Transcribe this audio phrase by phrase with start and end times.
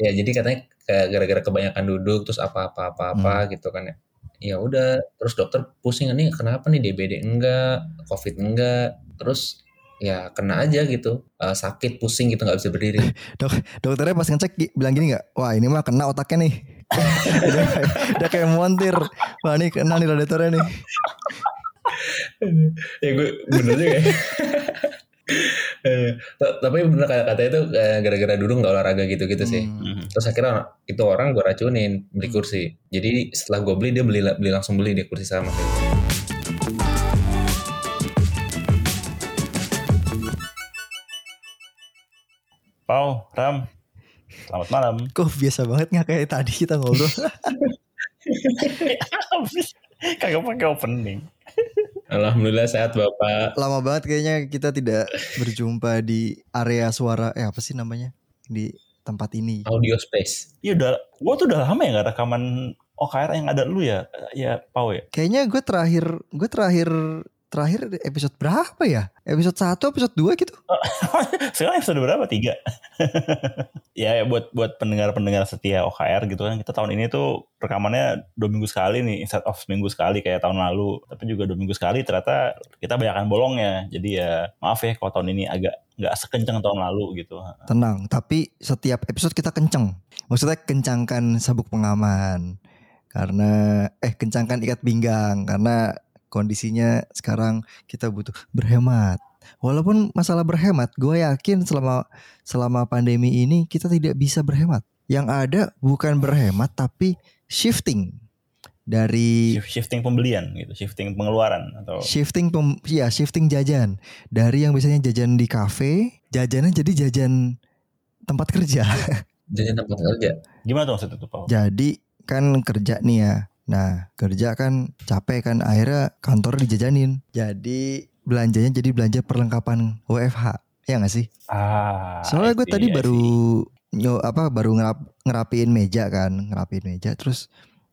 [0.00, 3.94] ya jadi katanya kayak gara-gara kebanyakan duduk terus apa-apa apa-apa gitu kan ya.
[4.44, 9.64] Ya udah, terus dokter pusing nih kenapa nih DBD enggak, COVID enggak, terus
[10.02, 13.00] ya kena aja gitu, Eh, sakit pusing gitu nggak bisa berdiri.
[13.40, 13.52] Dok,
[13.84, 15.36] dokternya pas ngecek bilang gini nggak?
[15.36, 16.54] Wah ini mah kena otaknya nih.
[17.48, 18.96] udah, kayak, udah kayak montir.
[19.44, 20.64] Wah ini kena nih radiatornya nih.
[23.04, 24.00] ya gue bener juga ya.
[25.84, 27.60] Eh, tapi bener kata katanya itu
[28.04, 29.64] gara-gara dulu nggak olahraga gitu-gitu sih.
[29.64, 30.04] Hmm.
[30.12, 32.76] Terus akhirnya itu orang gue racunin beli kursi.
[32.92, 35.48] Jadi setelah gue beli dia beli beli langsung beli dia kursi sama.
[42.84, 43.64] Pau, Ram,
[44.44, 45.08] selamat malam.
[45.08, 47.08] Kok biasa banget nggak kayak tadi kita ngobrol?
[50.20, 51.24] Kagak pakai opening.
[52.14, 53.58] Alhamdulillah sehat bapak.
[53.58, 55.10] Lama banget kayaknya kita tidak
[55.42, 57.34] berjumpa di area suara.
[57.34, 58.14] Eh apa sih namanya
[58.46, 58.70] di
[59.02, 59.66] tempat ini?
[59.66, 60.62] Audio space.
[60.62, 64.06] Iya udah, gua tuh udah lama ya gak rekaman OKR yang ada lu ya,
[64.38, 65.02] ya Pau ya.
[65.10, 66.88] Kayaknya gue terakhir gue terakhir
[67.54, 69.14] terakhir episode berapa ya?
[69.22, 70.54] Episode 1, episode 2 gitu.
[71.54, 72.26] Sekarang episode berapa?
[72.26, 72.58] Tiga.
[74.02, 78.50] ya, ya buat buat pendengar-pendengar setia OKR gitu kan, kita tahun ini tuh rekamannya dua
[78.50, 80.98] minggu sekali nih, instead of seminggu sekali kayak tahun lalu.
[81.06, 83.86] Tapi juga dua minggu sekali ternyata kita banyakkan bolongnya.
[83.94, 87.38] Jadi ya maaf ya kalau tahun ini agak nggak sekencang tahun lalu gitu.
[87.70, 89.94] Tenang, tapi setiap episode kita kenceng.
[90.26, 92.58] Maksudnya kencangkan sabuk pengaman.
[93.06, 95.94] Karena eh kencangkan ikat pinggang karena
[96.34, 99.22] kondisinya sekarang kita butuh berhemat.
[99.62, 102.10] Walaupun masalah berhemat, gue yakin selama
[102.42, 104.82] selama pandemi ini kita tidak bisa berhemat.
[105.06, 107.14] Yang ada bukan berhemat tapi
[107.46, 108.18] shifting
[108.84, 113.96] dari Shift- Shifting pembelian gitu, shifting pengeluaran atau shifting pem, ya shifting jajan
[114.28, 117.56] dari yang biasanya jajan di kafe, jajannya jadi jajan
[118.24, 118.84] tempat kerja.
[119.44, 120.40] Jadi tempat kerja.
[120.64, 121.44] gimana tuh maksudnya tuh Pau?
[121.44, 123.34] Jadi kan kerja nih ya.
[123.64, 127.24] Nah kerja kan capek kan akhirnya kantor dijajanin.
[127.32, 130.60] Jadi belanjanya jadi belanja perlengkapan WFH.
[130.84, 131.32] Ya gak sih?
[131.48, 137.48] Ah, Soalnya gue tadi baru nyo apa baru ngerap, ngerapiin meja kan, ngerapiin meja terus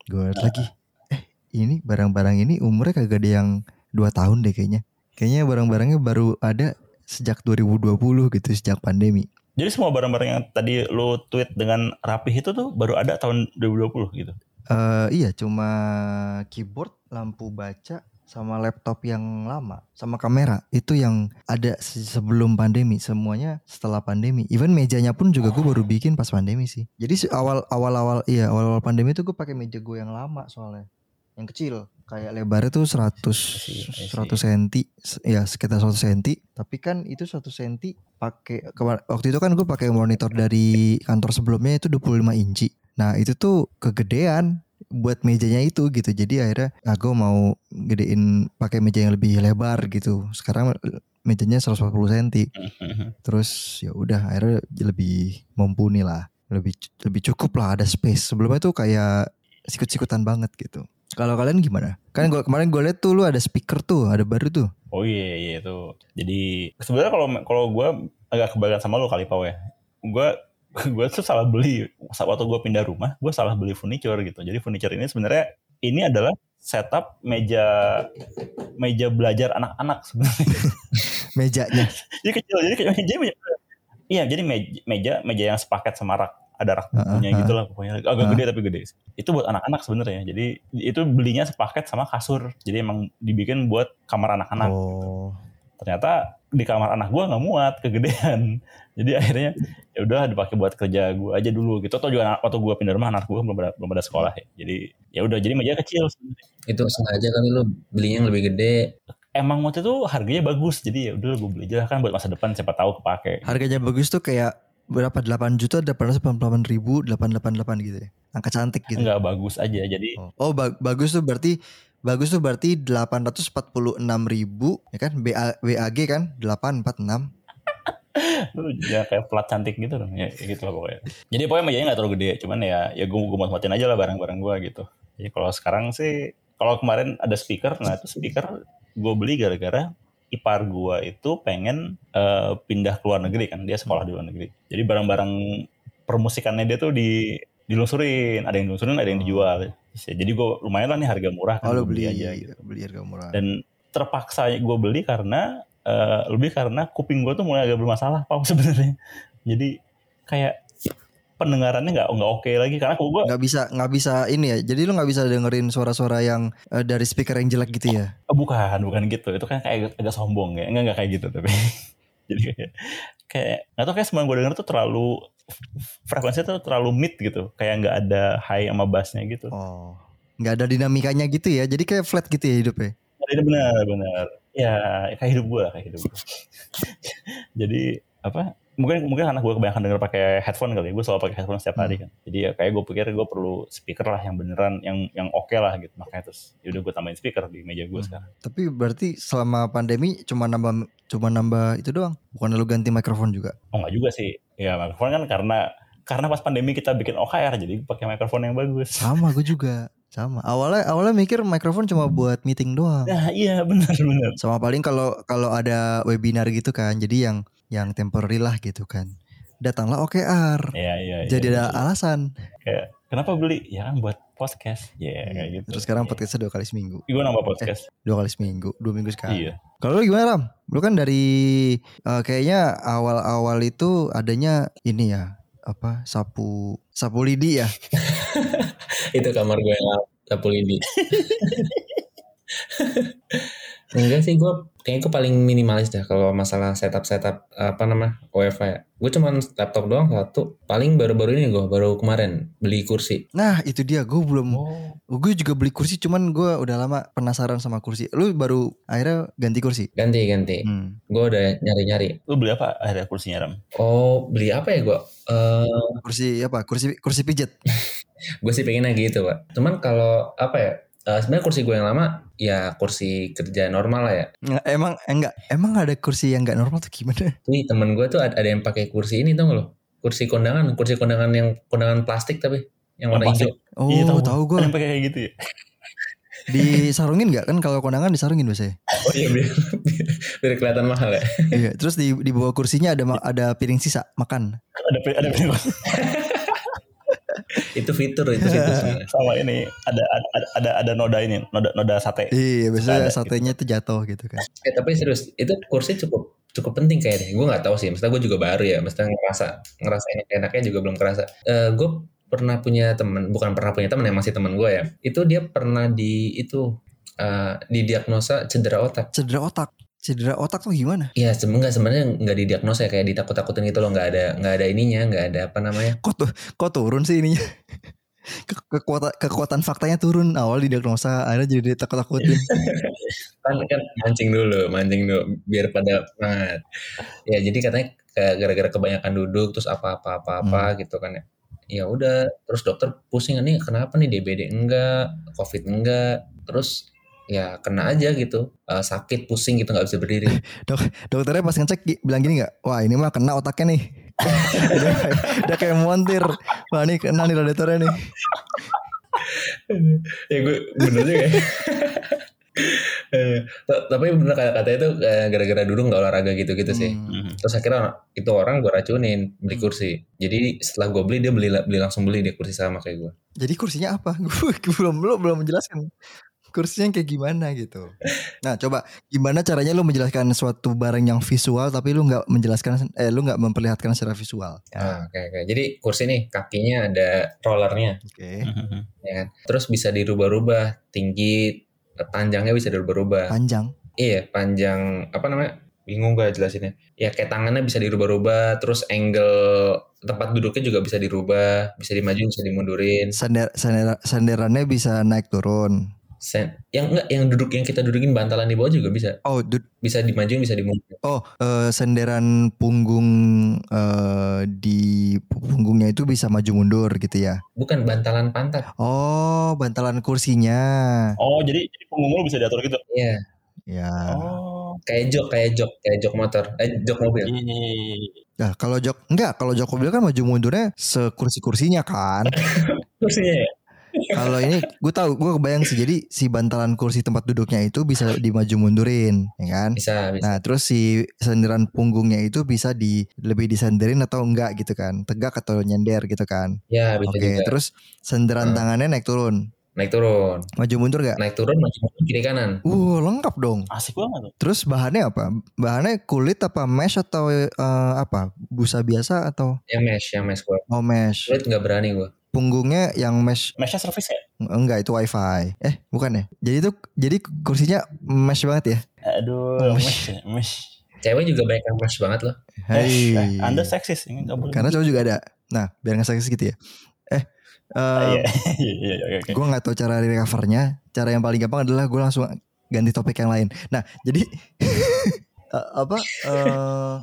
[0.09, 0.66] gue liat lagi
[1.13, 1.23] eh
[1.56, 3.47] ini barang-barang ini umurnya kagak ada yang
[3.96, 4.84] dua tahun deh kayaknya.
[5.16, 6.75] Kayaknya barang-barangnya baru ada
[7.07, 9.28] sejak 2020 gitu sejak pandemi.
[9.59, 14.16] Jadi semua barang-barang yang tadi lu tweet dengan rapih itu tuh baru ada tahun 2020
[14.16, 14.34] gitu.
[14.67, 15.69] Eh iya cuma
[16.47, 20.63] keyboard, lampu baca sama laptop yang lama sama kamera.
[20.72, 24.47] Itu yang ada se- sebelum pandemi semuanya setelah pandemi.
[24.47, 26.88] Even mejanya pun juga gue baru bikin pas pandemi sih.
[26.95, 30.16] Jadi se- awal awal awal iya awal awal pandemi itu gue pakai meja gue yang
[30.16, 30.88] lama soalnya.
[31.35, 31.73] Yang kecil
[32.07, 34.11] kayak lebarnya tuh 100 see, I see.
[34.11, 34.63] 100 cm
[35.23, 36.19] ya sekitar 100 cm
[36.51, 37.75] tapi kan itu 100 cm
[38.19, 42.67] pakai kemar- waktu itu kan gue pakai monitor dari kantor sebelumnya itu 25 inci
[43.01, 44.62] nah itu tuh kegedean
[44.94, 46.12] buat mejanya itu gitu.
[46.13, 50.29] Jadi akhirnya ah gue mau gedein pakai meja yang lebih lebar gitu.
[50.35, 50.75] Sekarang
[51.25, 52.29] mejanya 140 cm
[53.25, 56.29] terus ya udah akhirnya lebih mumpuni lah.
[56.51, 56.75] Lebih
[57.07, 58.29] lebih cukup lah ada space.
[58.29, 59.31] Sebelumnya tuh kayak
[59.66, 60.84] sikut-sikutan banget gitu.
[61.16, 62.00] Kalau kalian gimana?
[62.16, 64.67] Kan gua kemarin gue liat tuh lu ada speaker tuh ada baru tuh.
[64.91, 65.95] Oh iya iya itu.
[66.16, 67.88] Jadi sebenarnya kalau kalau gue
[68.31, 69.56] agak kebalikan sama lu kali Pau ya.
[70.03, 70.35] Gue
[70.96, 71.88] gue tuh salah beli.
[72.16, 74.40] Saat waktu gue pindah rumah gue salah beli furniture gitu.
[74.44, 75.52] Jadi furniture ini sebenarnya
[75.84, 77.66] ini adalah setup meja
[78.78, 80.59] meja belajar anak-anak sebenarnya.
[81.40, 81.86] Mejanya.
[82.22, 83.36] Jadi kecil jadi kayak meja, meja
[84.12, 87.40] iya jadi meja, meja meja yang sepaket sama rak ada rak Heeh, bukunya heeh.
[87.42, 87.94] gitu lah pokoknya.
[88.03, 88.32] Agak Heeh.
[88.36, 88.80] gede tapi gede.
[89.18, 90.22] Itu buat anak-anak sebenarnya.
[90.28, 90.46] Jadi
[90.78, 92.53] itu belinya sepaket sama kasur.
[92.62, 94.70] Jadi emang dibikin buat kamar anak-anak.
[94.70, 95.34] Oh.
[95.82, 98.59] Ternyata di kamar anak gua nggak muat kegedean.
[99.00, 99.50] Jadi akhirnya
[99.95, 101.95] ya udah dipakai buat kerja gua aja dulu gitu.
[101.95, 104.45] Atau juga anak, waktu gua pindah rumah anak gua belum ada, belum ada sekolah ya.
[104.59, 104.75] Jadi
[105.16, 106.11] ya udah jadi meja kecil.
[106.67, 109.00] Itu sengaja kali lu belinya yang lebih gede.
[109.31, 112.51] emang waktu itu harganya bagus jadi ya udah gua beli aja kan buat masa depan
[112.51, 113.47] siapa tahu kepake.
[113.47, 114.59] Harganya bagus tuh kayak
[114.91, 118.09] berapa 8 juta 888 ribu 888 gitu ya.
[118.35, 118.99] Angka cantik gitu.
[118.99, 121.64] Nggak bagus aja jadi oh, oh ba- bagus tuh berarti
[122.02, 125.14] bagus tuh berarti 846 ribu ya kan?
[125.22, 126.24] BA, BAG kan?
[126.42, 127.42] 846
[128.59, 131.00] lu ya kayak plat cantik gitu dong ya gitu lah pokoknya.
[131.32, 134.38] Jadi pokoknya mejanya nggak terlalu gede cuman ya ya gue gue muat-muatin aja lah barang-barang
[134.44, 134.84] gue gitu.
[135.16, 139.96] Jadi kalau sekarang sih kalau kemarin ada speaker nah itu speaker gue beli gara-gara
[140.32, 144.52] ipar gue itu pengen eh, pindah ke luar negeri kan dia sekolah di luar negeri.
[144.68, 145.32] Jadi barang-barang
[146.03, 147.40] permusikannya dia tuh di
[147.72, 151.67] dilusurin ada yang dilusurin ada yang dijual jadi gue lumayan lah nih harga murah kan
[151.67, 152.53] oh gua beli aja gitu.
[152.64, 153.29] beli harga murah.
[153.35, 158.46] Dan terpaksa gue beli karena eh, lebih karena kuping gue tuh mulai agak bermasalah pak
[158.49, 158.96] sebenarnya.
[159.43, 159.79] Jadi
[160.28, 160.64] kayak
[161.41, 164.58] pendengarannya nggak nggak oke lagi karena kok gue nggak bisa nggak bisa ini ya.
[164.61, 168.16] Jadi lu nggak bisa dengerin suara-suara yang eh, dari speaker yang jelek gitu ya?
[168.29, 169.35] Oh, bukan bukan gitu.
[169.35, 170.70] Itu kan kayak agak sombong ya.
[170.70, 171.49] Enggak enggak kayak gitu tapi
[172.31, 172.72] jadi
[173.31, 175.07] kayak nggak tau kayak semua yang gue denger tuh terlalu
[176.07, 177.51] frekuensinya tuh terlalu mid gitu.
[177.59, 179.51] Kayak nggak ada high sama bassnya gitu.
[179.51, 179.99] Oh
[180.41, 181.69] nggak ada dinamikanya gitu ya?
[181.69, 182.91] Jadi kayak flat gitu ya hidupnya?
[183.29, 184.25] Itu benar benar.
[184.51, 184.75] Ya
[185.22, 186.17] kayak hidup gue kayak hidup gue
[187.61, 187.83] jadi
[188.19, 191.78] apa mungkin mungkin anak gue kebanyakan denger pakai headphone kali gue selalu pakai headphone setiap
[191.79, 192.09] hari kan.
[192.25, 195.78] Jadi ya kayak gue pikir gue perlu speaker lah yang beneran yang yang oke lah
[195.78, 195.93] gitu.
[195.95, 198.07] Makanya terus yaudah gue tambahin speaker di meja gue Hmm.
[198.09, 198.29] sekarang.
[198.41, 202.17] Tapi berarti selama pandemi cuma nambah cuma nambah itu doang?
[202.33, 203.53] Bukan lu ganti mikrofon juga?
[203.69, 204.33] Oh nggak juga sih.
[204.57, 205.69] Ya mikrofon kan karena
[206.01, 208.97] karena pas pandemi kita bikin OKR jadi pakai mikrofon yang bagus.
[208.97, 209.87] Sama gue juga.
[210.11, 210.43] Sama.
[210.43, 213.07] Awalnya awalnya mikir mikrofon cuma buat meeting doang.
[213.07, 214.35] Nah iya benar benar.
[214.35, 216.99] Sama paling kalau kalau ada webinar gitu kan.
[216.99, 219.08] Jadi yang yang temporary lah gitu kan
[219.64, 221.18] datanglah OKR Iya iya.
[221.23, 221.29] iya.
[221.29, 222.35] jadi ada alasan
[222.66, 223.62] kayak kenapa beli?
[223.70, 224.90] Ya kan buat podcast.
[224.97, 225.68] Ya kayak gitu.
[225.70, 227.94] terus sekarang podcastnya dua kali seminggu gue nambah podcast.
[228.02, 229.62] dua kali seminggu dua minggu sekali iya.
[229.78, 236.02] kalau lu gimana Ram lu kan dari eh, kayaknya awal-awal itu adanya ini ya apa
[236.09, 237.70] sapu sapu lidi ya
[239.17, 240.82] itu kamar gue yang sapu lidi.
[243.91, 244.52] Enggak sih gue
[244.82, 248.78] kayaknya gue paling minimalis dah kalau masalah setup setup apa nama wifi ya.
[248.96, 250.55] Gue cuman laptop doang satu.
[250.64, 253.28] Paling baru-baru ini gue baru kemarin beli kursi.
[253.32, 254.96] nah itu dia gue belum Oh.
[255.11, 259.60] gue juga beli kursi cuman gue udah lama penasaran sama kursi lu baru akhirnya ganti
[259.60, 260.63] kursi Ganti ganti.
[260.63, 261.03] hmm.
[261.05, 262.24] Gue udah nyari-nyari.
[262.24, 263.53] Lu beli apa akhirnya kursinya Ram?
[263.75, 264.98] Oh beli apa ya gue?
[265.27, 267.51] Eh kursi apa kursi kursi pijet
[268.43, 269.51] gue sih pengennya gitu pak.
[269.51, 270.74] Cuman kalau apa ya?
[271.01, 272.06] Eh, sebenarnya kursi gue yang lama
[272.38, 274.25] ya kursi kerja normal lah ya.
[274.42, 278.06] Nggak, emang eh, enggak emang ada kursi yang nggak normal tuh gimana Nih temen gue
[278.08, 279.65] tuh ada, ada yang pakai kursi ini tau gak lo?
[280.01, 282.65] Kursi kondangan, kursi kondangan yang kondangan plastik tapi
[282.98, 283.53] yang warna hijau.
[283.77, 284.20] oh Iya, tahu.
[284.22, 285.32] tahu gue yang pakai kayak gitu ya?
[286.50, 289.46] disarungin nggak kan kalau kondangan disarungin biasanya Oh iya biar,
[289.86, 290.06] biar,
[290.42, 291.22] biar kelihatan mahal ya.
[291.53, 295.30] iya terus di di bawah kursinya ada ada piring sisa makan Ada ada ada
[297.80, 298.75] itu fitur itu fitur
[299.13, 300.27] sama ini ada ada
[300.58, 302.32] ada ada noda ini noda noda sate.
[302.32, 306.84] iya biasanya Ada, satenya tuh jatuh gitu kan Eh tapi serius itu kursi cukup cukup
[306.84, 307.32] penting kayaknya.
[307.34, 307.88] Gue nggak tahu sih.
[307.89, 308.77] Maksudnya gue juga baru ya.
[308.84, 309.48] Maksudnya ngerasa
[309.82, 311.24] ngerasa enak-enaknya juga belum kerasa.
[311.48, 311.89] Eh gue
[312.27, 314.84] pernah punya temen, bukan pernah punya temen ya masih temen gue ya.
[315.00, 316.75] Itu dia pernah di itu
[317.20, 319.15] eh, didiagnosa cedera otak.
[319.15, 321.13] cedera otak cedera otak tuh gimana?
[321.13, 325.01] Iya sebenarnya sebenarnya nggak didiagnosa ya kayak ditakut-takutin gitu loh nggak ada nggak ada ininya
[325.08, 325.94] nggak ada apa namanya.
[326.01, 327.39] Kok tuh kok turun sih ininya?
[328.22, 332.38] Ke- kekuatan kekuatan faktanya turun awal didiagnosa akhirnya jadi takut takutin
[333.44, 336.62] kan kan mancing dulu mancing dulu biar pada semangat
[337.25, 341.24] ya jadi katanya gara-gara kebanyakan duduk terus apa apa apa apa gitu kan ya.
[341.72, 346.27] Ya udah terus dokter pusing nih kenapa nih DBD enggak covid enggak?
[346.44, 346.92] Terus
[347.29, 348.53] ya kena aja gitu.
[348.65, 350.29] Eh, sakit pusing gitu nggak bisa berdiri.
[351.12, 353.82] Dokternya pas ngecek bilang gini nggak wah ini mah kena otaknya nih.
[354.77, 355.18] Udah, kayak,
[355.50, 356.24] udah kayak montir.
[356.70, 357.94] Wah ini kena nih radiatornya nih.
[360.27, 361.29] Ya gue bener juga ya.
[363.12, 364.89] Eh, tapi bener kata katanya itu
[365.32, 366.91] gara-gara dulu nggak olahraga gitu-gitu sih.
[366.91, 367.12] Hmm.
[367.12, 367.32] Mhm.
[367.39, 370.03] terus akhirnya itu orang gue racunin beli kursi.
[370.20, 373.53] Jadi setelah gue beli dia beli beli langsung beli dia kursi sama kayak gue jadi
[373.56, 374.12] kursinya apa?
[374.19, 375.88] Gue belum belum belum menjelaskan
[376.51, 377.89] kursinya kayak gimana gitu
[378.43, 383.10] nah coba gimana caranya lu menjelaskan suatu barang yang visual tapi lu nggak menjelaskan eh
[383.10, 385.39] lu nggak memperlihatkan secara visual ya Ah, oke oke.
[385.48, 388.79] Jadi kursi nih kakinya ada rollernya, oke Mhm.
[389.01, 389.27] ya kan.
[389.48, 391.63] Terus bisa dirubah-rubah, tinggi,
[392.10, 393.29] panjangnya bisa dirubah-rubah.
[393.29, 395.51] panjang Iya, panjang apa namanya?
[395.84, 396.74] Bingung gak jelasinnya.
[396.96, 402.41] Ya kayak tangannya bisa dirubah-rubah, terus angle tempat duduknya juga bisa dirubah, bisa dimajuin, bisa
[402.41, 403.08] dimundurin.
[403.13, 408.45] Sender, sender- senderannya bisa naik turun Sen yang enggak yang duduk yang kita dudukin bantalan
[408.45, 409.17] di bawah juga bisa.
[409.25, 411.01] oh du- Bisa dimajuin, bisa dimundurin.
[411.01, 413.09] oh eh, senderan punggung
[413.65, 414.81] eh, di
[415.17, 418.69] punggungnya itu bisa maju mundur gitu ya Bukan bantalan pantat.
[418.77, 420.61] oh bantalan kursinya
[421.17, 422.77] Oh jadi jadi punggung lu bisa diatur gitu?
[422.93, 423.13] Iya,
[423.65, 424.77] ya Oh.
[424.81, 427.25] kayak jok, kayak jok, kayak jok motor, eh jok mobil.
[427.27, 428.21] Iya, iya, iya.
[428.39, 432.23] Nah, kalau jok enggak, kalau jok mobil kan maju mundurnya sekursi-kursinya kan.
[433.01, 433.49] Kursinya ya.
[434.12, 435.75] Kalau ini gue tahu, gue kebayang sih.
[435.75, 439.71] Jadi si bantalan kursi tempat duduknya itu bisa dimaju mundurin, ya kan?
[439.74, 440.21] Bisa, bisa.
[440.21, 440.81] Nah, terus si
[441.17, 445.03] senderan punggungnya itu bisa di lebih disenderin atau enggak gitu kan?
[445.03, 446.60] Tegak atau nyender gitu kan?
[446.67, 447.45] Ya, bisa Oke, juga.
[447.45, 447.65] terus
[448.00, 448.57] senderan Hmm.
[448.57, 449.51] tangannya naik turun.
[449.71, 450.43] naik turun.
[450.60, 451.15] Maju mundur gak?
[451.15, 452.60] Naik turun, maju mundur, kiri kanan.
[452.62, 453.63] Uh lengkap dong.
[453.71, 454.31] Asik banget tuh.
[454.36, 455.31] Terus bahannya apa?
[455.55, 457.48] Bahannya kulit apa mesh atau eh,
[457.95, 458.36] apa?
[458.51, 460.60] Busa biasa atau Yang mesh, yang mesh gue.
[460.67, 461.31] oh mesh?
[461.31, 462.10] Kulit nggak berani gue.
[462.31, 464.19] Punggungnya yang mesh Meshnya service ya?
[464.41, 465.51] enggak itu wifi.
[465.59, 466.23] Eh bukan ya?
[466.39, 468.79] Jadi itu jadi kursinya mesh banget ya?
[469.19, 469.83] Aduh, Mesh.
[469.83, 470.01] mesh.
[470.07, 470.53] ya, Mesh.
[471.01, 472.35] Cewek juga banyak yang mesh banget loh.
[472.65, 472.88] Hai.
[473.13, 474.53] Eh, Anda seksis, ini nggak boleh.
[474.53, 475.15] Karena cowok juga ada.
[475.50, 476.55] Nah biar nggak sakit gitu ya.
[477.11, 477.23] Eh.
[477.71, 478.23] Ah, eh Iya,
[478.63, 479.31] iya, iya, iya, oke.
[479.31, 480.63] gue nggak tahu cara recovernya.
[480.89, 482.23] Cara yang paling gampang adalah gue langsung
[482.67, 483.47] ganti topik yang lain.
[483.67, 484.23] Nah jadi
[485.57, 485.97] eh, apa?
[486.00, 486.95] eh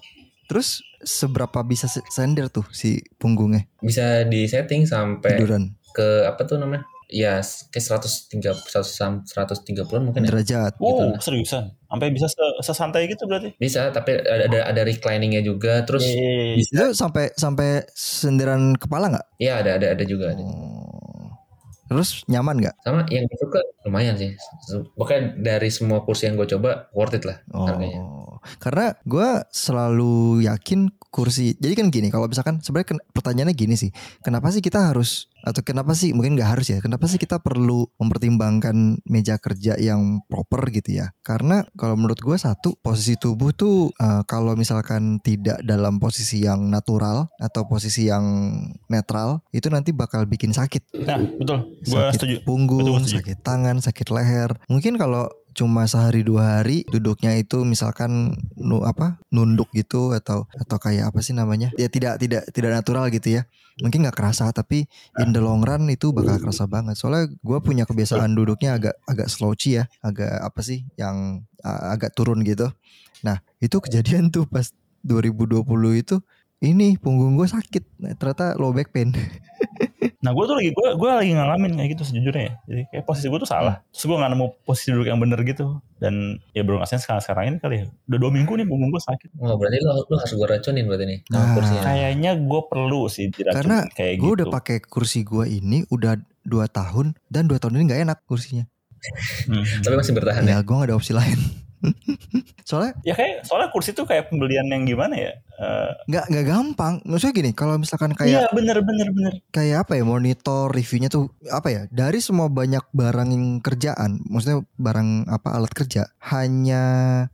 [0.49, 6.43] terus seberapa bisa se- sender tuh si punggungnya Bisa di setting sampai tiduran ke apa
[6.47, 6.85] tuh namanya?
[7.09, 7.41] Ya,
[7.73, 10.29] kayak 130 130 130 mungkin ya.
[10.29, 10.77] derajat?
[10.77, 11.73] Wow, seriusan?
[11.89, 13.57] Sampai bisa se- sesantai gitu berarti?
[13.57, 15.81] Bisa, tapi ada ada, ada recliningnya juga.
[15.89, 16.65] Terus Iya, iya, iya.
[16.69, 19.27] Itu sampai sampai senderan kepala nggak?
[19.41, 20.37] ya ada ada ada juga.
[20.37, 20.45] Ada.
[20.45, 20.88] Oh.
[21.89, 22.77] Terus nyaman nggak?
[22.85, 24.37] Sama yang gue suka lumayan sih.
[24.93, 28.05] Pokoknya dari semua kursi yang gue coba worth it lah harganya.
[28.05, 31.57] Oh, karena gue selalu yakin kursi.
[31.57, 33.91] Jadi kan gini, kalau misalkan sebenarnya pertanyaannya gini sih,
[34.21, 36.79] kenapa sih kita harus atau kenapa sih mungkin nggak harus ya?
[36.79, 41.15] Kenapa sih kita perlu mempertimbangkan meja kerja yang proper gitu ya?
[41.23, 46.67] Karena kalau menurut gue satu posisi tubuh tuh eh, kalau misalkan tidak dalam posisi yang
[46.69, 48.25] natural atau posisi yang
[48.89, 51.59] netral itu nanti bakal bikin sakit Nah, betul.
[51.85, 52.35] Sakit setuju.
[52.45, 53.17] punggung, Betul, setuju.
[53.23, 54.51] sakit tangan, sakit leher.
[54.69, 60.79] Mungkin kalau cuma sehari dua hari duduknya itu misalkan nu apa nunduk gitu atau atau
[60.79, 61.75] kayak apa sih namanya?
[61.75, 63.51] Ya tidak tidak tidak natural gitu ya.
[63.83, 64.87] Mungkin nggak kerasa tapi
[65.19, 66.95] in the long run itu bakal kerasa banget.
[66.95, 69.91] Soalnya gue punya kebiasaan duduknya agak agak slouchy ya.
[69.99, 72.71] Agak apa sih yang agak turun gitu.
[73.27, 74.71] Nah itu kejadian tuh pas
[75.03, 75.67] 2020
[75.99, 76.23] itu
[76.59, 79.15] ini punggung gue sakit nah, ternyata low back pain
[80.19, 82.55] Nah, gue tuh lagi gue gue lagi ngalamin kayak gitu sejujurnya ya.
[82.67, 83.79] Jadi kayak posisi gue tuh salah.
[83.95, 85.79] Terus gue nggak nemu posisi duduk yang bener gitu.
[86.03, 87.87] Dan ya belum ngasih sekarang sekarang ini kali ya.
[88.11, 89.31] Udah dua minggu nih punggung gue sakit.
[89.39, 91.55] Oh, berarti lo, lo harus gue racunin berarti nih Nah.
[91.55, 91.83] kursinya.
[91.87, 94.37] Kayaknya gue perlu sih diracunin Karena kayak gue gitu.
[94.43, 98.67] udah pakai kursi gue ini udah dua tahun dan dua tahun ini nggak enak kursinya.
[99.47, 99.63] Hmm.
[99.87, 100.59] Tapi masih bertahan ya.
[100.59, 101.39] Ya gue gak ada opsi lain.
[102.69, 105.33] Soalnya Ya kayak soalnya kursi tuh kayak pembelian yang gimana ya?
[105.59, 106.95] Eh, nggak nggak gampang.
[107.03, 109.33] Maksudnya gini, kalau misalkan Iya kayak bener bener bener.
[109.51, 114.63] kayak apa ya monitor reviewnya tuh apa ya dari semua banyak barang yang kerjaan, maksudnya
[114.79, 116.85] barang apa alat kerja, hanya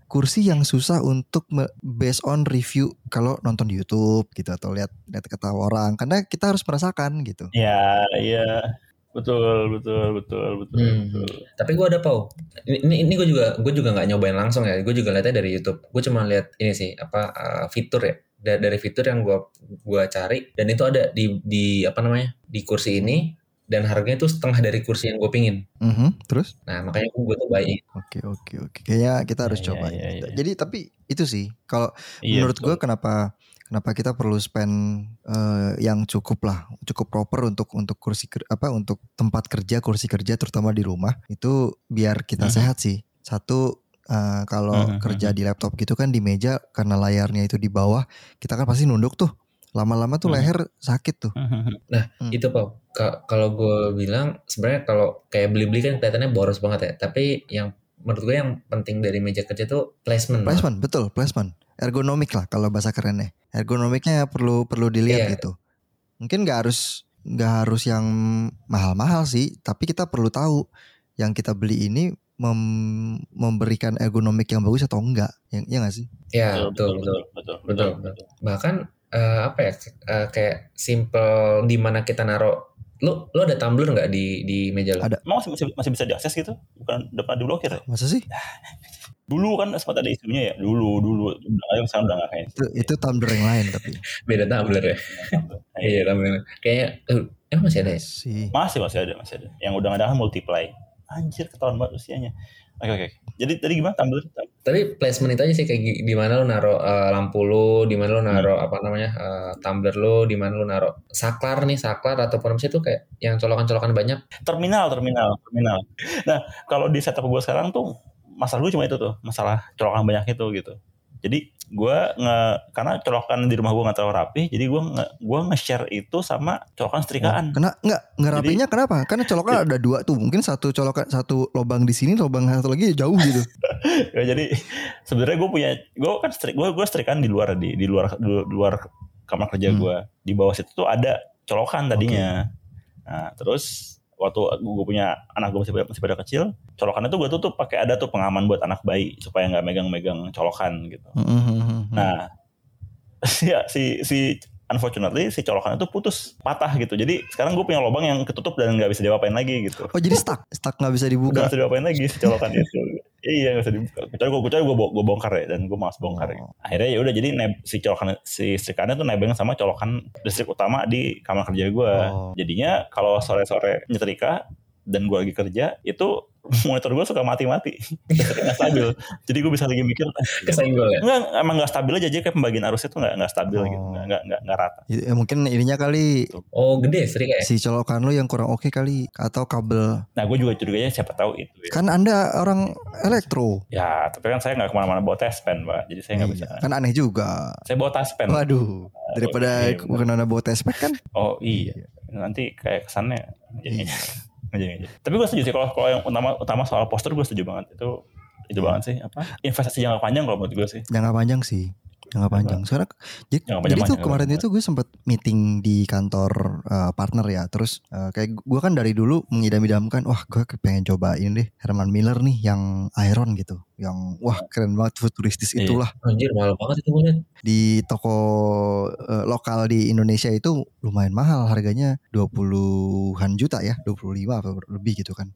[0.08, 1.44] kursi yang susah untuk
[1.84, 6.54] based on review kalau nonton di YouTube gitu atau lihat lihat kata orang, karena kita
[6.54, 7.48] harus merasakan gitu.
[7.52, 8.78] Ya iya
[9.14, 9.40] betul
[9.72, 10.78] betul betul betul.
[10.78, 11.06] Hmm.
[11.08, 11.26] betul.
[11.54, 12.28] Tapi gue ada pau.
[12.66, 14.76] Ini ini, ini gue juga gue juga nggak nyobain langsung ya.
[14.82, 15.86] Gue juga lihatnya dari YouTube.
[15.88, 18.14] Gue cuma lihat ini sih apa uh, fitur ya.
[18.36, 19.38] Da- Dari fitur yang gue
[19.80, 23.32] gua cari dan itu ada di di apa namanya di kursi ini
[23.64, 25.64] dan harganya itu setengah dari kursi yang gue pingin.
[25.80, 26.60] Mhm, Terus?
[26.68, 27.64] Nah makanya gue tuh buy.
[27.96, 28.80] Oke oke oke.
[28.84, 29.86] Kayaknya kita harus Iya, coba.
[29.88, 30.36] iya, iya, iya.
[30.36, 30.78] Jadi tapi
[31.08, 31.88] itu sih kalau
[32.20, 33.32] Iya, menurut gue kenapa
[33.74, 39.02] kenapa kita perlu spend eh, yang cukup lah cukup proper untuk untuk kursi apa untuk
[39.18, 42.54] tempat kerja kursi kerja terutama di rumah itu biar kita Mhm.
[42.54, 47.42] sehat sih satu eh, kalau Mhm, kerja di laptop gitu kan di meja karena layarnya
[47.42, 48.06] itu di bawah
[48.38, 49.34] kita kan pasti nunduk tuh
[49.74, 50.34] lama-lama tuh Mhm.
[50.38, 52.30] leher sakit tuh Hmm.
[52.30, 52.78] Itu pau.
[52.94, 56.92] Ka- Kalau gue bilang sebenarnya kalau kayak beli-beli kan kelihatannya boros banget ya.
[56.96, 60.46] Tapi yang menurut gue yang penting dari meja kerja tuh placement.
[60.46, 65.32] placement betul placement ergonomik lah kalau bahasa kerennya ergonomiknya perlu perlu dilihat Iya.
[65.38, 65.50] gitu
[66.18, 68.04] mungkin nggak harus nggak harus yang
[68.68, 70.68] mahal-mahal sih tapi kita perlu tahu
[71.16, 76.06] yang kita beli ini mem- memberikan ergonomik yang bagus atau enggak ya, ya nggak sih
[76.34, 77.18] Ya betul betul.
[77.30, 78.26] betul betul, betul.
[78.42, 78.74] bahkan
[79.14, 79.72] eh, apa ya
[80.10, 84.94] eh, kayak simple di mana kita naro lo lo ada tumbler nggak di di meja
[84.94, 85.18] lo Ada.
[85.26, 86.52] Emang masih, masih, masih bisa diakses gitu?
[86.78, 87.80] Bukan depan diblokir ya?
[87.90, 88.22] masa sih
[89.24, 90.54] Dulu kan sempat ada isunya ya.
[90.60, 91.32] Dulu, dulu.
[91.32, 93.90] Udah, ayo sekarang udah gak kayak itu itu tumbler yang lain tapi
[94.28, 94.96] beda tumbler ya
[95.88, 99.48] iya tumbler kayaknya eh, emang masih ada ya sih Masih, masih ada, masih ada.
[99.64, 100.64] Yang udah ada kan multiply.
[101.08, 102.30] Anjir, ketahuan banget usianya.
[102.82, 103.08] Oke, oke.
[103.34, 104.24] Jadi tadi gimana tumbler?
[104.64, 108.16] tapi placement itu aja sih kayak di mana lo naro eh, lampu lo di mana
[108.16, 112.56] lo naro apa namanya eh, tumbler lo di mana lo naro saklar nih saklar ataupun
[112.56, 115.78] apa sih itu kayak yang colokan-colokan banyak Terminal, terminal, terminal.
[116.24, 117.96] Nah, kalau di setup gue sekarang tuh,
[118.36, 119.16] masalah gue cuma itu tuh.
[119.20, 120.72] Masalah colokan banyak itu gitu.
[121.24, 122.38] Jadi gue nge
[122.70, 126.60] karena colokan di rumah gue nggak terlalu rapi, jadi gue nge gue nge-share itu sama
[126.76, 127.44] colokan setrikaan.
[127.50, 128.96] kena nggak nggak Jadi- kenapa?
[129.08, 132.92] Karena colokan ada dua tuh mungkin satu colokan satu lubang di sini lubang satu lagi
[132.92, 133.40] jauh gitu.
[134.14, 134.48] Ya, jadi
[135.02, 138.28] sebenarnya gue punya gue kan strik gue gue strikan di luar di di luar di
[138.46, 138.80] luar
[139.24, 139.80] kamar kerja Hmm.
[139.80, 142.48] gue di bawah situ tuh ada colokan tadinya.
[143.04, 143.93] Nah terus
[144.24, 146.42] waktu gue punya anak gue masih, masih pada kecil,
[146.80, 150.88] colokannya tuh gue tutup pakai ada tuh pengaman buat anak bayi supaya nggak megang-megang colokan
[150.88, 151.08] gitu.
[151.12, 151.92] Hmm.
[151.92, 152.32] Nah,
[153.50, 154.40] ya si si
[154.72, 156.96] unfortunately si colokannya tuh putus, patah gitu.
[156.96, 159.84] Jadi sekarang gue punya lubang yang ketutup dan nggak bisa diapain lagi gitu.
[159.92, 161.44] Oh jadi stuck, stuck nggak bisa dibuka.
[161.46, 162.78] bisa diapain lagi si colokan itu.
[163.24, 164.00] Iya nggak bisa dibuka.
[164.12, 166.28] Kecuali gue kecuali gue gue bongkar ya dan gue malas bongkar.
[166.28, 166.38] ya.
[166.44, 166.52] Oh.
[166.60, 170.84] Akhirnya ya udah jadi neb- si colokan si listrikannya tuh nebeng sama colokan listrik utama
[170.84, 171.92] di kamar kerja gue.
[172.12, 172.36] Oh.
[172.36, 174.44] Jadinya kalau sore-sore nyetrika
[174.84, 176.08] dan gue lagi kerja itu
[176.44, 177.72] monitor gue suka mati-mati.
[178.12, 178.92] Nggak stabil.
[179.24, 180.04] Jadi gue bisa lagi mikir
[180.46, 181.00] Kesenggol ya.
[181.00, 182.08] Enggak, emang nggak stabil aja.
[182.08, 183.64] Jadi kayak pembagian arusnya tuh nggak nggak stabil Oh.
[183.64, 184.80] gitu, nggak nggak nggak rata.
[184.86, 187.48] Ya, mungkin ininya kali Oh gede sering kayak.
[187.48, 190.04] si colokan lu yang kurang oke kali atau kabel.
[190.04, 191.56] Nah, gue juga curiganya siapa tahu itu.
[191.64, 191.72] Ya.
[191.72, 193.64] Kan anda orang elektro.
[193.72, 195.88] Ya, tapi kan saya nggak ke mana-mana bawa tes pen, pak.
[195.88, 196.44] Jadi saya nggak bisa.
[196.44, 197.56] Iya, Kan aneh juga.
[197.64, 198.28] Saya bawa tas pen.
[198.28, 200.92] Waduh, daripada iya, bukan anda bawa tespek kan?
[201.16, 201.72] Oh iya.
[202.06, 203.88] Nanti kayak kesannya jadi
[204.54, 204.86] jadi jadi.
[205.02, 207.88] Tapi gue setuju sih kalau kalau yang utama utama soal poster gue setuju banget itu
[208.48, 210.82] itu banget sih apa investasi jangka panjang kalau menurut gue sih.
[210.88, 211.64] Jangka panjang sih.
[212.12, 212.60] Jangka panjang.
[212.62, 212.90] Sekarang
[213.32, 217.26] jadi, Jangka panjang jadi tuh kemarin jangka itu gue sempet meeting di kantor eh, partner
[217.26, 217.42] ya.
[217.48, 222.20] Terus eh, kayak gue kan dari dulu mengidam-idamkan, wah gue pengen cobain deh Herman Miller
[222.20, 223.64] nih yang Iron gitu.
[223.74, 225.66] Yang wah keren banget futuristis Iya.
[225.66, 225.90] itulah.
[226.00, 227.16] Anjir mahal banget itu liat.
[227.42, 228.14] Di toko
[228.88, 235.10] eh, lokal di Indonesia itu lumayan mahal harganya 20-an juta ya, 25 atau lebih gitu
[235.10, 235.34] kan.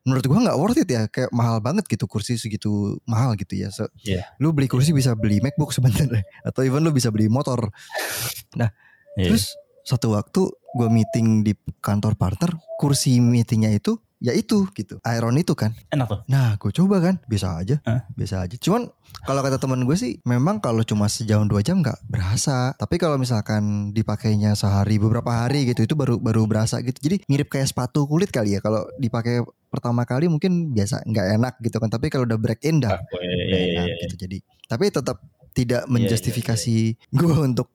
[0.00, 3.68] Menurut gua nggak worth it ya, kayak mahal banget gitu kursi segitu mahal gitu ya.
[3.68, 4.22] Se- Iya.
[4.38, 7.74] Lu beli kursi bisa beli MacBook sebenarnya atau even lu bisa beli motor.
[8.54, 8.70] Iya.
[9.26, 9.50] Terus
[9.82, 15.56] satu waktu gue meeting di kantor partner, kursi meetingnya itu ya itu gitu, Iron itu
[15.56, 15.72] kan.
[15.88, 16.20] enak tuh.
[16.28, 18.04] Nah, gue coba kan, bisa aja, Hah?
[18.12, 18.54] bisa aja.
[18.60, 18.92] Cuman
[19.24, 22.76] kalau kata teman gue sih, memang kalau cuma sejam dua jam nggak berasa.
[22.76, 27.00] Tapi kalau misalkan dipakainya sehari, beberapa hari gitu, itu baru baru berasa gitu.
[27.00, 28.60] Jadi mirip kayak sepatu kulit kali ya.
[28.60, 29.40] Kalau dipakai
[29.72, 31.88] pertama kali mungkin biasa nggak enak gitu kan.
[31.88, 33.96] Tapi kalau udah break in dah Aku, iya, iya, iya, enak iya.
[34.04, 34.14] gitu.
[34.28, 34.36] Jadi,
[34.68, 35.16] tapi tetap
[35.52, 36.76] tidak iya, menjustifikasi
[37.20, 37.68] gue untuk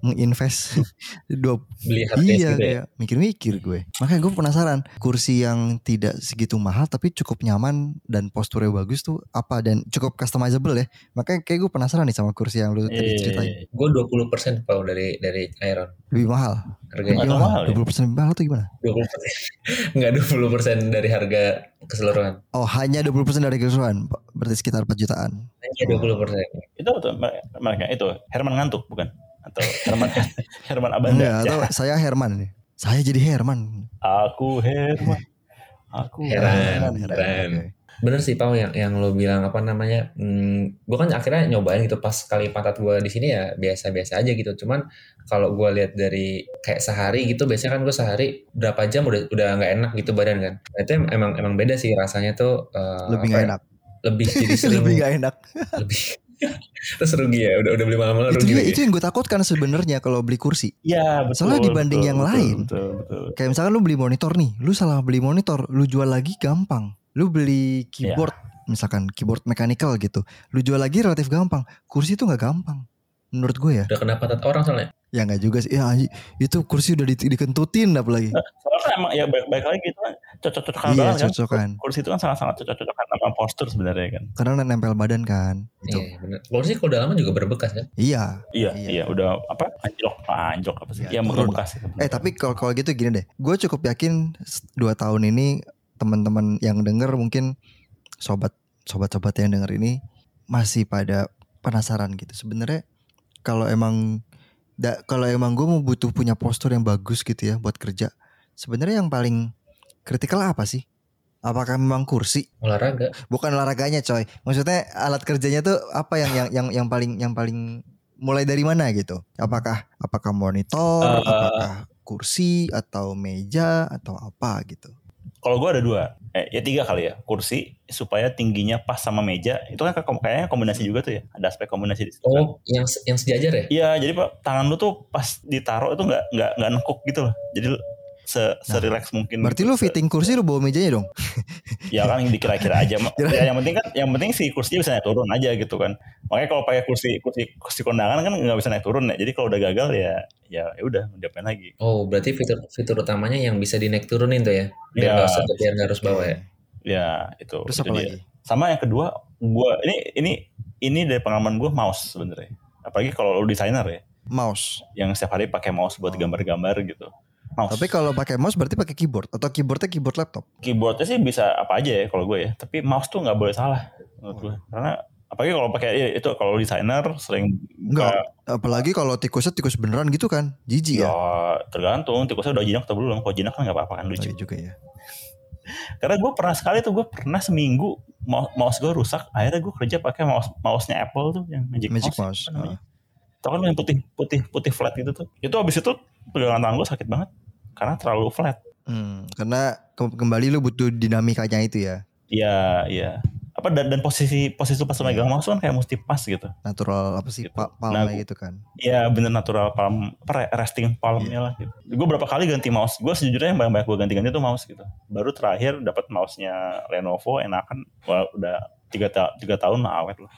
[0.00, 0.80] menginvest
[1.42, 2.54] dua Beli hard iya gitu ya.
[2.56, 8.32] kayak mikir-mikir gue makanya gue penasaran kursi yang tidak segitu mahal tapi cukup nyaman dan
[8.32, 12.64] posturnya bagus tuh apa dan cukup customizable ya makanya kayak gue penasaran nih sama kursi
[12.64, 13.66] yang lu Iya, tadi iya, ceritain iya.
[13.74, 15.90] Gue 20% Pau dari dari Iron.
[16.14, 16.52] lebih mahal
[16.94, 17.74] Harganya Atau Lebih mahal ya?
[17.74, 19.96] 20% lebih mahal tuh gimana 20%.
[19.98, 21.42] Enggak 20% dari harga
[21.86, 22.32] keseluruhan.
[22.54, 26.78] oh hanya 20% dari keseluruhan berarti sekitar 4 jutaan Hanya 20%.
[26.78, 27.12] Itu apa tuh
[27.58, 29.08] mereka itu Herman ngantuk bukan?
[29.46, 30.08] Atau Herman
[30.68, 31.14] Herman Abanda?
[31.14, 35.22] enggak atau saya Herman nih saya jadi Herman Aku Herman.
[35.90, 36.28] Aku.
[36.28, 36.92] Herman.
[37.08, 37.72] Oke.
[37.96, 40.12] Bener sih Pau yang yang lo bilang apa namanya?
[40.20, 44.36] Hmm, gue kan akhirnya nyobain gitu pas kali pantat gue di sini ya biasa-biasa aja
[44.36, 44.52] gitu.
[44.52, 44.84] Cuman
[45.24, 49.48] kalau gue lihat dari kayak sehari gitu, biasanya kan gue sehari berapa jam udah udah
[49.56, 50.54] nggak enak gitu badan kan.
[50.60, 52.68] Nah, itu em- emang emang beda sih rasanya tuh.
[52.76, 53.60] eh, lebih apa nggak ya, enak
[54.04, 55.34] Lebih jadi sering lebih nggak enak
[55.80, 56.00] lebih.
[57.00, 58.50] Terus rugi ya, udah udah beli malam-malam itu rugi.
[58.52, 58.70] juga lagi.
[58.72, 61.36] itu yang gue takutkan sebenarnya kalau beli kursi Iya betul.
[61.40, 62.56] Soalnya dibanding betul, yang betul, lain.
[62.64, 63.24] Betul, betul.
[63.34, 66.94] Kayak misalkan lu beli monitor nih, lu salah beli monitor, lu jual lagi gampang.
[67.16, 68.36] Lu beli keyboard,
[68.68, 70.20] misalkan keyboard mechanical gitu,
[70.52, 71.64] lu jual lagi relatif gampang.
[71.88, 72.84] Kursi itu nggak gampang,
[73.36, 73.84] menurut gue ya.
[73.86, 74.88] Udah kena pantat orang soalnya.
[75.08, 75.70] Ya nggak juga sih.
[75.70, 78.32] Ya anjing, itu kursi udah di- dikentutin apalagi.
[78.32, 81.28] Soalnya kan emang ya baik-baik lagi gitu kan cocok-cocokan Iya, banget kan.
[81.30, 81.68] cocokan.
[81.78, 84.22] Kursi itu kan sangat-sangat cocok-cocokan sama postur sebenarnya kan.
[84.34, 85.54] Karena nempel badan kan.
[85.80, 85.96] Gitu.
[85.96, 86.38] Iya, bener.
[86.44, 87.86] Kursi kalau udah lama juga berbekas kan.
[87.94, 88.44] Iya.
[88.50, 88.88] Iya, Iya.
[88.90, 89.64] iya, udah apa?
[89.80, 91.02] Anjlok, ah, anjlok apa sih?
[91.04, 91.70] Iya, Iya, turun bekas.
[91.96, 94.34] Eh tapi kalau kalau gitu gini deh, gue cukup yakin
[94.74, 95.62] dua tahun ini
[95.96, 97.56] teman-teman yang denger mungkin
[98.16, 100.02] sobat sobat-sobat yang denger ini
[100.44, 101.26] masih pada
[101.58, 102.30] penasaran gitu.
[102.36, 102.84] Sebenarnya
[103.46, 104.18] kalau emang
[104.74, 108.10] da, kalau emang gue mau butuh punya postur yang bagus gitu ya buat kerja,
[108.58, 109.54] sebenarnya yang paling
[110.02, 110.82] kritikal apa sih?
[111.46, 112.50] Apakah memang kursi?
[112.58, 113.14] Olahraga.
[113.30, 114.26] Bukan olahraganya coy.
[114.42, 117.86] Maksudnya alat kerjanya tuh apa yang yang yang yang paling yang paling
[118.18, 119.22] mulai dari mana gitu?
[119.38, 124.90] Apakah apakah monitor, Eh, apakah kursi atau meja atau apa gitu?
[125.46, 126.02] Kalau gue ada dua,
[126.34, 127.22] eh, ya tiga kali ya.
[127.22, 129.62] Kursi supaya tingginya pas sama meja.
[129.70, 131.22] Itu kan kayak- kayaknya kombinasi juga tuh ya.
[131.30, 132.26] Ada aspek kombinasi di situ.
[132.26, 132.34] kan.
[132.34, 133.64] Oh, yang se- yang sejajar ya?
[133.70, 137.34] Iya, jadi pak tangan lu tuh pas ditaruh itu nggak nggak nggak nekuk gitu loh.
[137.54, 137.78] Jadi
[138.26, 139.40] se serelax mungkin.
[139.40, 139.70] Berarti gitu.
[139.70, 141.06] lu Se- fitting kursi lu bawa mejanya dong?
[141.94, 142.98] Ya kan yang dikira-kira aja.
[143.32, 145.94] Ya, yang penting kan, yang penting si kursinya bisa naik turun aja gitu kan.
[146.26, 149.14] Makanya kalau pakai kursi kursi kursi kondangan kan nggak bisa naik turun ya.
[149.14, 150.14] Jadi kalau udah gagal ya
[150.46, 151.78] ya ya udah diapain lagi.
[151.78, 154.66] Oh, berarti fitur fitur utamanya yang bisa dinaik turunin tuh ya?
[154.92, 155.12] Biar Iya.
[155.16, 156.36] nggak usah biar nggak harus bawa ya?
[156.82, 157.06] Ya
[157.38, 157.58] itu.
[157.62, 157.98] Terus itu apa dia.
[158.02, 158.16] lagi?
[158.42, 159.06] Sama yang kedua,
[159.38, 160.32] gua ini ini
[160.78, 162.52] ini dari pengalaman gue mouse sebenarnya.
[162.80, 164.86] Apalagi kalau lu desainer ya, Mouse.
[164.94, 167.10] yang setiap hari pakai mouse buat gambar-gambar gitu.
[167.56, 167.72] Mouse.
[167.72, 170.44] Tapi kalau pakai mouse berarti pakai keyboard atau keyboardnya keyboard laptop.
[170.58, 172.50] keyboardnya sih bisa apa aja ya kalau gue ya.
[172.54, 174.54] Tapi mouse tuh nggak boleh salah menurut gue.
[174.68, 174.92] Karena
[175.26, 178.12] apalagi kalau pakai itu kalau desainer sering Enggak.
[178.14, 180.54] buka- Apalagi kalau tikusnya tikus beneran gitu kan.
[180.64, 181.12] Jijik ya ya.
[181.66, 183.18] tergantung tikusnya udah jinak atau belum.
[183.18, 184.22] Kalau jinak kan nggak apa-apa kan Oh, lucu.
[184.24, 184.72] iya juga ya.
[186.00, 189.26] Karena gue pernah sekali tuh gue pernah seminggu mouse, mouse gue rusak.
[189.30, 192.20] Akhirnya gue kerja pakai mouse mouse-nya Apple tuh yang Magic, Magic Mouse.
[192.20, 192.42] mouse.
[192.44, 192.78] apa namanya?
[193.36, 195.26] Tau kan yang putih putih putih flat gitu tuh.
[195.38, 195.90] Itu abis itu
[196.28, 197.28] pegangan tangan gue sakit banget
[197.76, 198.58] karena terlalu flat.
[198.82, 202.02] Hmm, karena ke- kembali lu butuh dinamikanya itu ya.
[202.26, 202.56] Iya
[202.88, 203.10] iya.
[203.52, 206.44] Apa dan, dan posisi posisi pas lu megang mouse kan kayak mesti pas gitu.
[206.60, 207.56] Natural apa sih Gitu.
[207.56, 208.60] pa- Nah, gitu kan.
[208.76, 211.72] Iya bener natural palm, apa resting palmnya lah gitu.
[211.88, 213.00] Gue berapa kali ganti mouse.
[213.00, 214.84] Gue sejujurnya yang banyak, banyak gue ganti-ganti tuh mouse gitu.
[215.08, 216.52] Baru terakhir dapat mouse-nya
[216.88, 217.80] Lenovo enakan.
[218.04, 220.30] Wah, udah tiga, ta tiga tahun awet lah.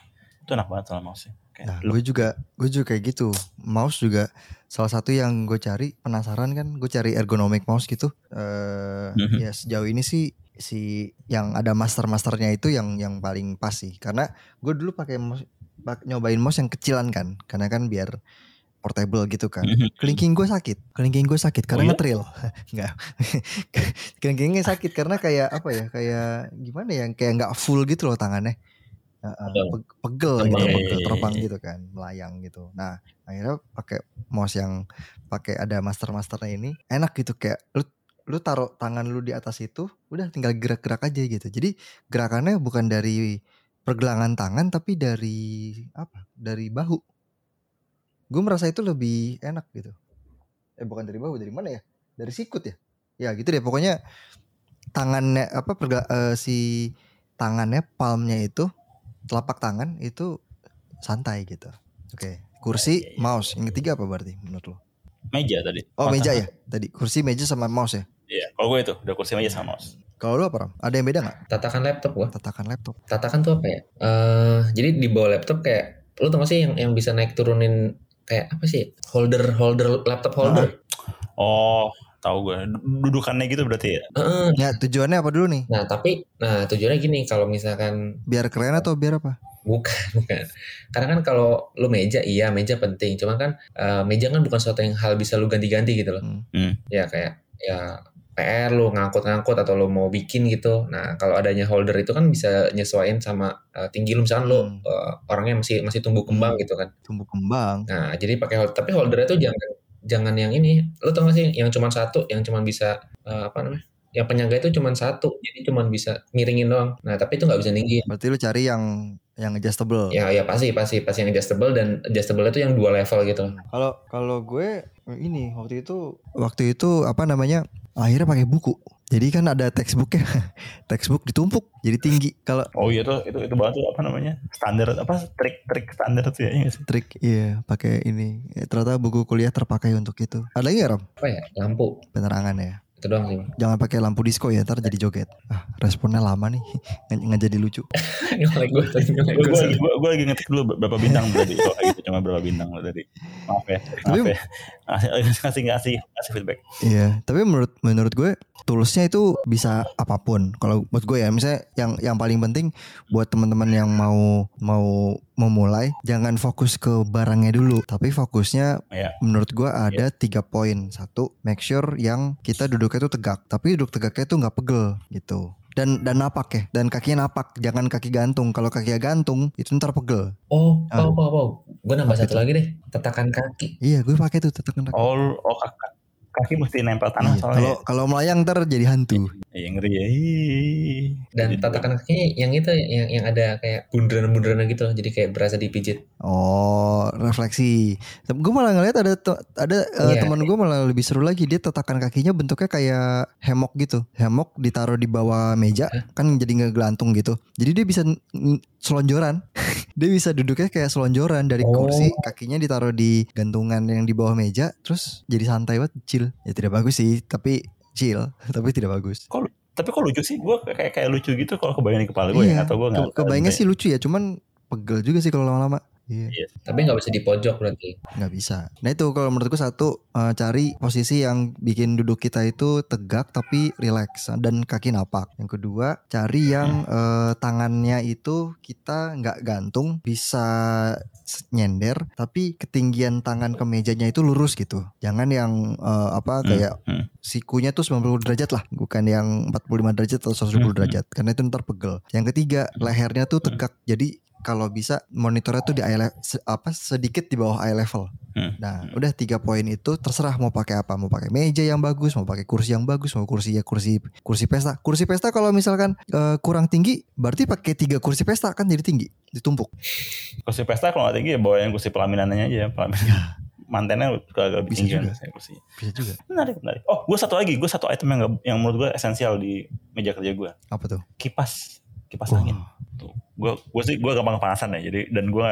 [0.48, 1.36] Itu enak banget sama mouse-nya.
[1.52, 3.28] Kayak Nah, gue juga gue juga kayak gitu.
[3.60, 4.32] Mouse juga
[4.64, 8.08] salah satu yang gue cari penasaran kan, gue cari ergonomic mouse gitu.
[8.32, 9.36] Eh Mhm.
[9.36, 14.00] ya sejauh ini sih si yang ada master-masternya itu yang yang paling pas sih.
[14.00, 14.24] Karena
[14.58, 15.44] gue dulu pakai mouse
[15.78, 18.16] pak- nyobain mouse yang kecilan kan, karena kan biar
[18.78, 19.66] portable gitu kan.
[19.66, 19.98] Mhm.
[19.98, 21.90] Kelingking gue sakit, kelingking gue sakit karena iya?
[21.92, 22.20] ngetril.
[22.72, 22.92] Enggak.
[24.22, 25.84] Kelingkingnya sakit karena kayak apa ya?
[25.90, 27.04] Kayak gimana ya?
[27.12, 28.56] Kayak nggak full gitu loh tangannya.
[29.18, 29.50] Heeh,
[29.98, 30.46] Pegel.
[30.46, 31.42] gitu, Iya, pegel, iya, terbang iya.
[31.50, 32.70] gitu kan, melayang gitu.
[32.78, 33.98] Nah, akhirnya pakai
[34.30, 34.86] mouse yang
[35.26, 37.82] pakai ada master-masternya ini enak gitu kayak lu
[38.28, 41.48] lu taruh tangan lu di atas itu, udah tinggal gerak-gerak aja gitu.
[41.48, 41.74] Jadi
[42.12, 43.40] gerakannya bukan dari
[43.82, 45.38] pergelangan tangan tapi dari
[45.96, 46.28] apa?
[46.36, 46.98] Dari bahu.
[48.28, 49.90] Gue merasa itu lebih enak gitu.
[50.76, 51.80] Eh bukan dari bahu, dari mana ya?
[52.14, 52.76] Dari sikut ya?
[53.16, 53.64] Ya gitu deh.
[53.64, 54.04] Pokoknya
[54.92, 56.92] tangannya apa perga, eh, si
[57.40, 58.68] tangannya palmnya itu
[59.28, 60.40] telapak tangan itu
[61.04, 61.68] santai gitu.
[62.16, 62.42] Oke.
[62.58, 63.54] Kursi, Iya, iya, mouse.
[63.54, 64.76] Yang ketiga apa berarti menurut lo?
[65.28, 65.84] meja tadi.
[66.00, 66.46] Oh, meja ya.
[66.64, 68.04] Tadi kursi, meja sama mouse ya.
[68.28, 68.46] Iya.
[68.56, 70.00] Kalau gue itu udah kursi meja sama mouse.
[70.18, 70.70] Kalau lu apa Ram?
[70.82, 71.36] Ada yang beda nggak?
[71.46, 72.26] Tatakan laptop gua.
[72.26, 72.94] Tatakan laptop.
[73.06, 73.80] Tatakan tuh apa ya?
[74.02, 77.94] Eh jadi di bawah laptop kayak lu tau gak sih yang yang bisa naik turunin
[78.26, 78.90] kayak apa sih?
[79.14, 80.82] Holder holder laptop holder.
[81.38, 82.58] Oh, tahu gue.
[82.68, 84.02] Du- Dudukannya gitu berarti ya.
[84.12, 84.46] Heeh.
[84.54, 85.62] Ya tujuannya apa dulu nih?
[85.66, 89.38] Nah tapi nah tujuannya gini kalau misalkan Biar keren atau biar apa?
[89.60, 90.48] bukan bukan
[90.88, 94.80] karena kan kalau lu meja iya meja penting cuman kan eh, meja kan bukan suatu
[94.80, 96.40] yang hal bisa lu ganti-ganti gitu loh Hmm.
[96.48, 96.72] Hmm.
[96.88, 98.00] ya kayak ya
[98.32, 102.72] PR lu ngangkut-ngangkut atau lu mau bikin gitu nah kalau adanya holder itu kan bisa
[102.72, 104.80] nyesuaiin sama eh, tinggi lu misalkan lu Hmm.
[104.80, 107.84] eh, orangnya masih masih tumbuh kembang gitu kan Tumbuh kembang.
[107.84, 109.68] nah jadi pakai holder tapi holdernya tuh jangan
[110.04, 113.58] jangan yang ini lu tau gak sih yang cuma satu yang cuma bisa eh, apa
[113.64, 113.82] namanya
[114.16, 117.70] yang penyangga itu cuma satu jadi cuma bisa miringin doang nah tapi itu nggak bisa
[117.76, 118.82] ninggiin Berarti lu cari yang
[119.38, 120.10] yang adjustable.
[120.10, 124.02] ya ya pasti pasti pasti yang adjustable dan adjustable itu yang dua level gitu Kalau
[124.10, 124.82] kalau gue
[125.14, 127.62] ini waktu itu waktu itu apa namanya?
[127.98, 128.78] Akhirnya pakai buku.
[129.08, 130.22] Jadi kan ada textbooknya,
[130.90, 132.30] textbook ditumpuk jadi tinggi.
[132.44, 136.44] Kalau Oh iya tuh itu itu banget tuh apa namanya standar apa trik-trik standar tuh
[136.44, 136.84] ya, iya sih?
[136.84, 140.44] trik iya pakai ini Eh, ternyata buku kuliah terpakai untuk itu.
[140.52, 141.02] Ada lagi nggak Ram?
[141.18, 142.74] apa ya lampu Penerangan ya.
[142.98, 145.28] Itu doang sih Jangan pakai lampu disco ya, ntar jadi joget.
[145.46, 146.62] Ah, responnya lama nih,
[147.14, 147.82] nggak jadi lucu.
[148.34, 149.34] ngelek gue tadi ngelek
[149.78, 153.02] Gue lagi ngetik dulu berapa bintang tadi kayak gitu cuma berapa bintang lo tadi.
[153.46, 154.38] Maaf ya, maaf Tapi- ya.
[154.88, 156.58] Ngasih ngasih ngasih feedback.
[156.80, 158.30] Iya, tapi menurut menurut gue
[158.64, 160.56] toolsnya itu bisa apa pun.
[160.56, 162.72] Kalau buat gue ya, misalnya yang yang paling penting
[163.06, 164.88] buat teman-teman yang mau mau
[165.34, 169.14] memulai, jangan fokus ke barangnya dulu, tapi fokusnya Iya.
[169.20, 170.88] menurut gue ada tiga poin.
[170.88, 175.52] Satu, make sure yang kita duduknya itu tegak, tapi duduk tegaknya itu nggak pegel gitu.
[175.76, 178.50] Dan dan napak ya, dan kakinya napak, jangan kaki gantung.
[178.50, 180.32] Kalau kakinya gantung itu ntar pegel.
[180.48, 181.04] oh Ah.
[181.04, 182.38] pau pau pau gue nambah Apa satu itu?
[182.40, 184.96] lagi deh tatakan kaki Iya, gue pakai tuh tatakan kaki.
[184.96, 185.76] Oh, oh kaki,
[186.38, 187.58] kaki mesti nempel tanah Iya, soalnya.
[187.58, 189.26] Kalau kalau melayang ntar jadi hantu.
[189.50, 190.06] Iya ngeri ya.
[191.34, 195.54] Dan tatakan kakinya yang itu yang yang ada kayak bundaran-bundaran gitu loh jadi kayak berasa
[195.54, 197.94] dipijit Oh, refleksi.
[198.26, 199.12] Gue malah ngeliat ada
[199.54, 200.22] ada eh, Iya.
[200.22, 201.46] teman gue malah lebih seru lagi.
[201.46, 204.02] Dia tatakan kakinya bentuknya kayak hemok gitu.
[204.14, 207.38] Hemok ditaruh di bawah meja, kan jadi ngegelantung gitu.
[207.54, 208.02] Jadi dia bisa
[208.78, 209.42] selonjoran.
[209.98, 211.74] dia bisa duduknya kayak selonjoran dari Oh.
[211.74, 216.27] kursi, kakinya ditaruh di gantungan yang di bawah meja, terus jadi santai banget, chill.
[216.42, 218.20] Ya tidak bagus sih, tapi chill,
[218.54, 219.26] tapi tidak bagus.
[219.74, 220.36] Tapi kok lucu sih?
[220.36, 222.64] Gue kayak kayak lucu gitu kalau kebayang di kepala gue Iya, ya.
[222.66, 223.06] Atau gue nggak.
[223.10, 225.78] Ke- kebayangnya sih lucu ya, cuman pegel juga sih kalau lama-lama.
[226.08, 226.28] Iya.
[226.28, 226.46] Iya.
[226.62, 227.90] Tapi nggak bisa di pojok berarti.
[228.10, 228.72] nggak bisa.
[228.80, 233.70] Nah itu kalau menurutku satu eh, cari posisi yang bikin duduk kita itu tegak tapi
[233.76, 235.28] rileks dan kaki napak.
[235.36, 240.46] Yang kedua cari yang eh, tangannya itu kita nggak gantung bisa
[241.50, 244.88] nyender tapi ketinggian tangan ke mejanya itu lurus gitu.
[244.98, 247.04] Jangan yang eh, apa kayak Hmm.
[247.20, 250.76] sikunya tuh 90 derajat lah, bukan yang 45 derajat atau 120 Hmm.
[250.78, 252.00] derajat karena itu ntar pegel.
[252.10, 253.76] Yang ketiga lehernya tuh tegak.
[253.84, 258.06] Jadi kalau bisa monitornya tuh di eye le- se- apa sedikit di bawah eye level.
[258.32, 258.54] Hmm.
[258.56, 262.22] Nah, udah tiga poin itu terserah mau pakai apa, mau pakai meja yang bagus, mau
[262.22, 264.78] pakai kursi yang bagus, mau kursi ya kursi kursi pesta.
[264.78, 269.06] Kursi pesta kalau misalkan eh, kurang tinggi, berarti pakai tiga kursi pesta kan jadi tinggi,
[269.28, 269.68] ditumpuk.
[270.40, 272.70] Kursi pesta kalau nggak tinggi ya bawa yang kursi pelaminannya aja.
[272.70, 273.42] Pelaminan.
[273.66, 275.02] Mantennya juga agak lebih Bisa tinggi juga.
[275.02, 275.62] kan saya kursinya.
[275.76, 276.12] Bisa juga.
[276.24, 276.82] Menarik, menarik.
[276.84, 277.52] Oh, gue satu lagi.
[277.52, 280.50] Gue satu item yang, nggak- yang menurut gue esensial di meja kerja gue.
[280.64, 281.00] Apa tuh?
[281.20, 281.76] Kipas.
[282.08, 282.40] Kipas Wah.
[282.40, 282.56] angin.
[282.96, 283.12] Tuh.
[283.38, 284.82] Gue gue sih gue gampang kepanasan ya.
[284.82, 285.48] Jadi dan gue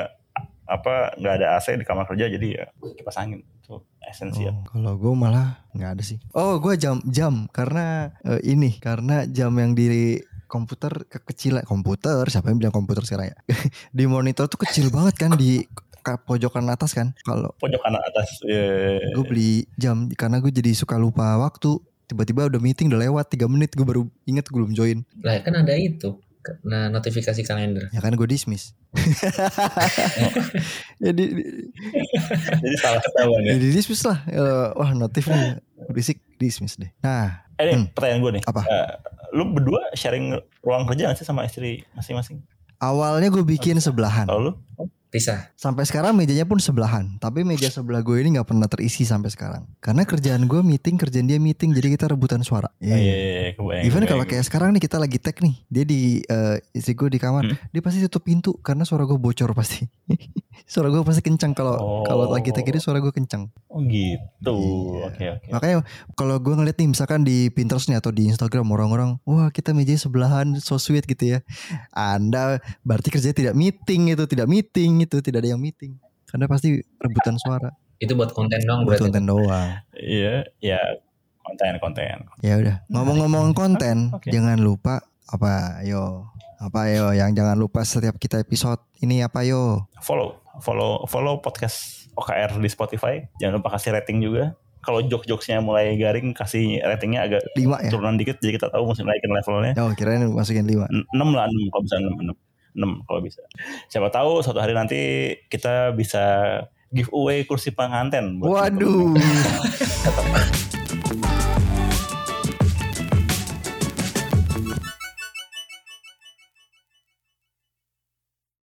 [0.67, 4.51] apa nggak ada AC di kamar kerja jadi ya kipas angin itu esensial.
[4.53, 6.19] Oh, kalau gue malah nggak ada sih.
[6.33, 12.51] Oh, gue jam jam karena eh, ini karena jam yang di komputer kekecilan komputer siapa
[12.51, 13.37] yang bilang komputer sekarang ya
[13.99, 15.67] di monitor tuh kecil banget kan di
[16.01, 18.39] ka- pojokan atas kan kalau Pojok kanan atas.
[18.43, 23.27] ya gue beli jam karena gue jadi suka lupa waktu tiba-tiba udah meeting udah lewat
[23.29, 26.15] 3 menit gue baru inget gue belum join Lah kan ada itu.
[26.63, 27.89] Nah notifikasi kalender.
[27.89, 28.73] ya kan gue dismiss
[30.99, 31.25] jadi
[32.57, 33.53] Jadi salah ketahuan ya.
[33.55, 34.19] jadi dismiss lah
[34.73, 37.89] wah notif nih berisik dismiss deh nah Eh, Hmm.
[37.89, 38.43] ini pertanyaan gue nih.
[38.45, 38.63] Apa?
[38.63, 38.89] Eh,
[39.33, 40.29] lu berdua sharing
[40.61, 42.45] ruang kerja gak sih sama istri masing-masing?
[42.77, 44.53] awalnya gue bikin sebelahan Kalau lu?
[45.17, 45.51] Pisah.
[45.53, 49.65] sampai sekarang mejanya pun sebelahan tapi meja sebelah gue ini nggak pernah terisi sampai sekarang
[49.79, 53.51] karena kerjaan gue meeting kerjaan dia meeting jadi kita rebutan suara Oh, iya, iya, iya,
[53.53, 53.83] kebayang.
[53.83, 54.09] Even kebayang.
[54.09, 57.43] kalau kayak sekarang nih kita lagi tag nih, dia di eh, istri gue di kamar,
[57.43, 57.57] Hmm.
[57.67, 59.87] dia pasti tutup pintu karena suara gue bocor pasti.
[60.65, 62.03] suara gue pasti kencang kalau Oh.
[62.09, 63.53] kalau lagi ini suara gue kencang.
[63.69, 64.57] Oh gitu.
[64.57, 65.05] Iya.
[65.13, 65.49] Oke oke.
[65.53, 65.77] Makanya
[66.17, 69.93] kalau gue ngeliat nih misalkan di Pinterest nih atau di Instagram orang-orang, wah kita meja
[69.95, 71.39] sebelahan so sweet gitu ya.
[71.93, 76.01] Anda berarti kerja tidak meeting itu, tidak meeting itu, tidak ada yang meeting.
[76.27, 79.81] Karena pasti rebutan suara Itu buat konten dong buat konten doang.
[79.97, 80.81] Iya, ya
[81.41, 82.17] konten konten.
[82.45, 84.29] Ya udah, ngomong-ngomong konten, Oke.
[84.29, 89.85] jangan lupa apa yo apa yo yang jangan lupa setiap kita episode ini apa yo
[90.01, 93.21] Follow, follow, follow podcast OKR di Spotify.
[93.37, 94.57] Jangan lupa kasih rating juga.
[94.81, 99.03] Kalau jok-jokesnya mulai garing, kasih ratingnya agak lima ya turunan dikit, jadi kita tahu mesti
[99.03, 99.73] naikin levelnya.
[99.83, 102.31] oh kirain masukin lima 6 lah, 6 kalau bisa 6, 6.
[102.77, 103.43] 6 kalau bisa.
[103.91, 105.01] Siapa tahu suatu hari nanti
[105.51, 106.25] kita bisa
[106.95, 108.39] giveaway kursi pengantin.
[108.39, 109.17] buat waduh.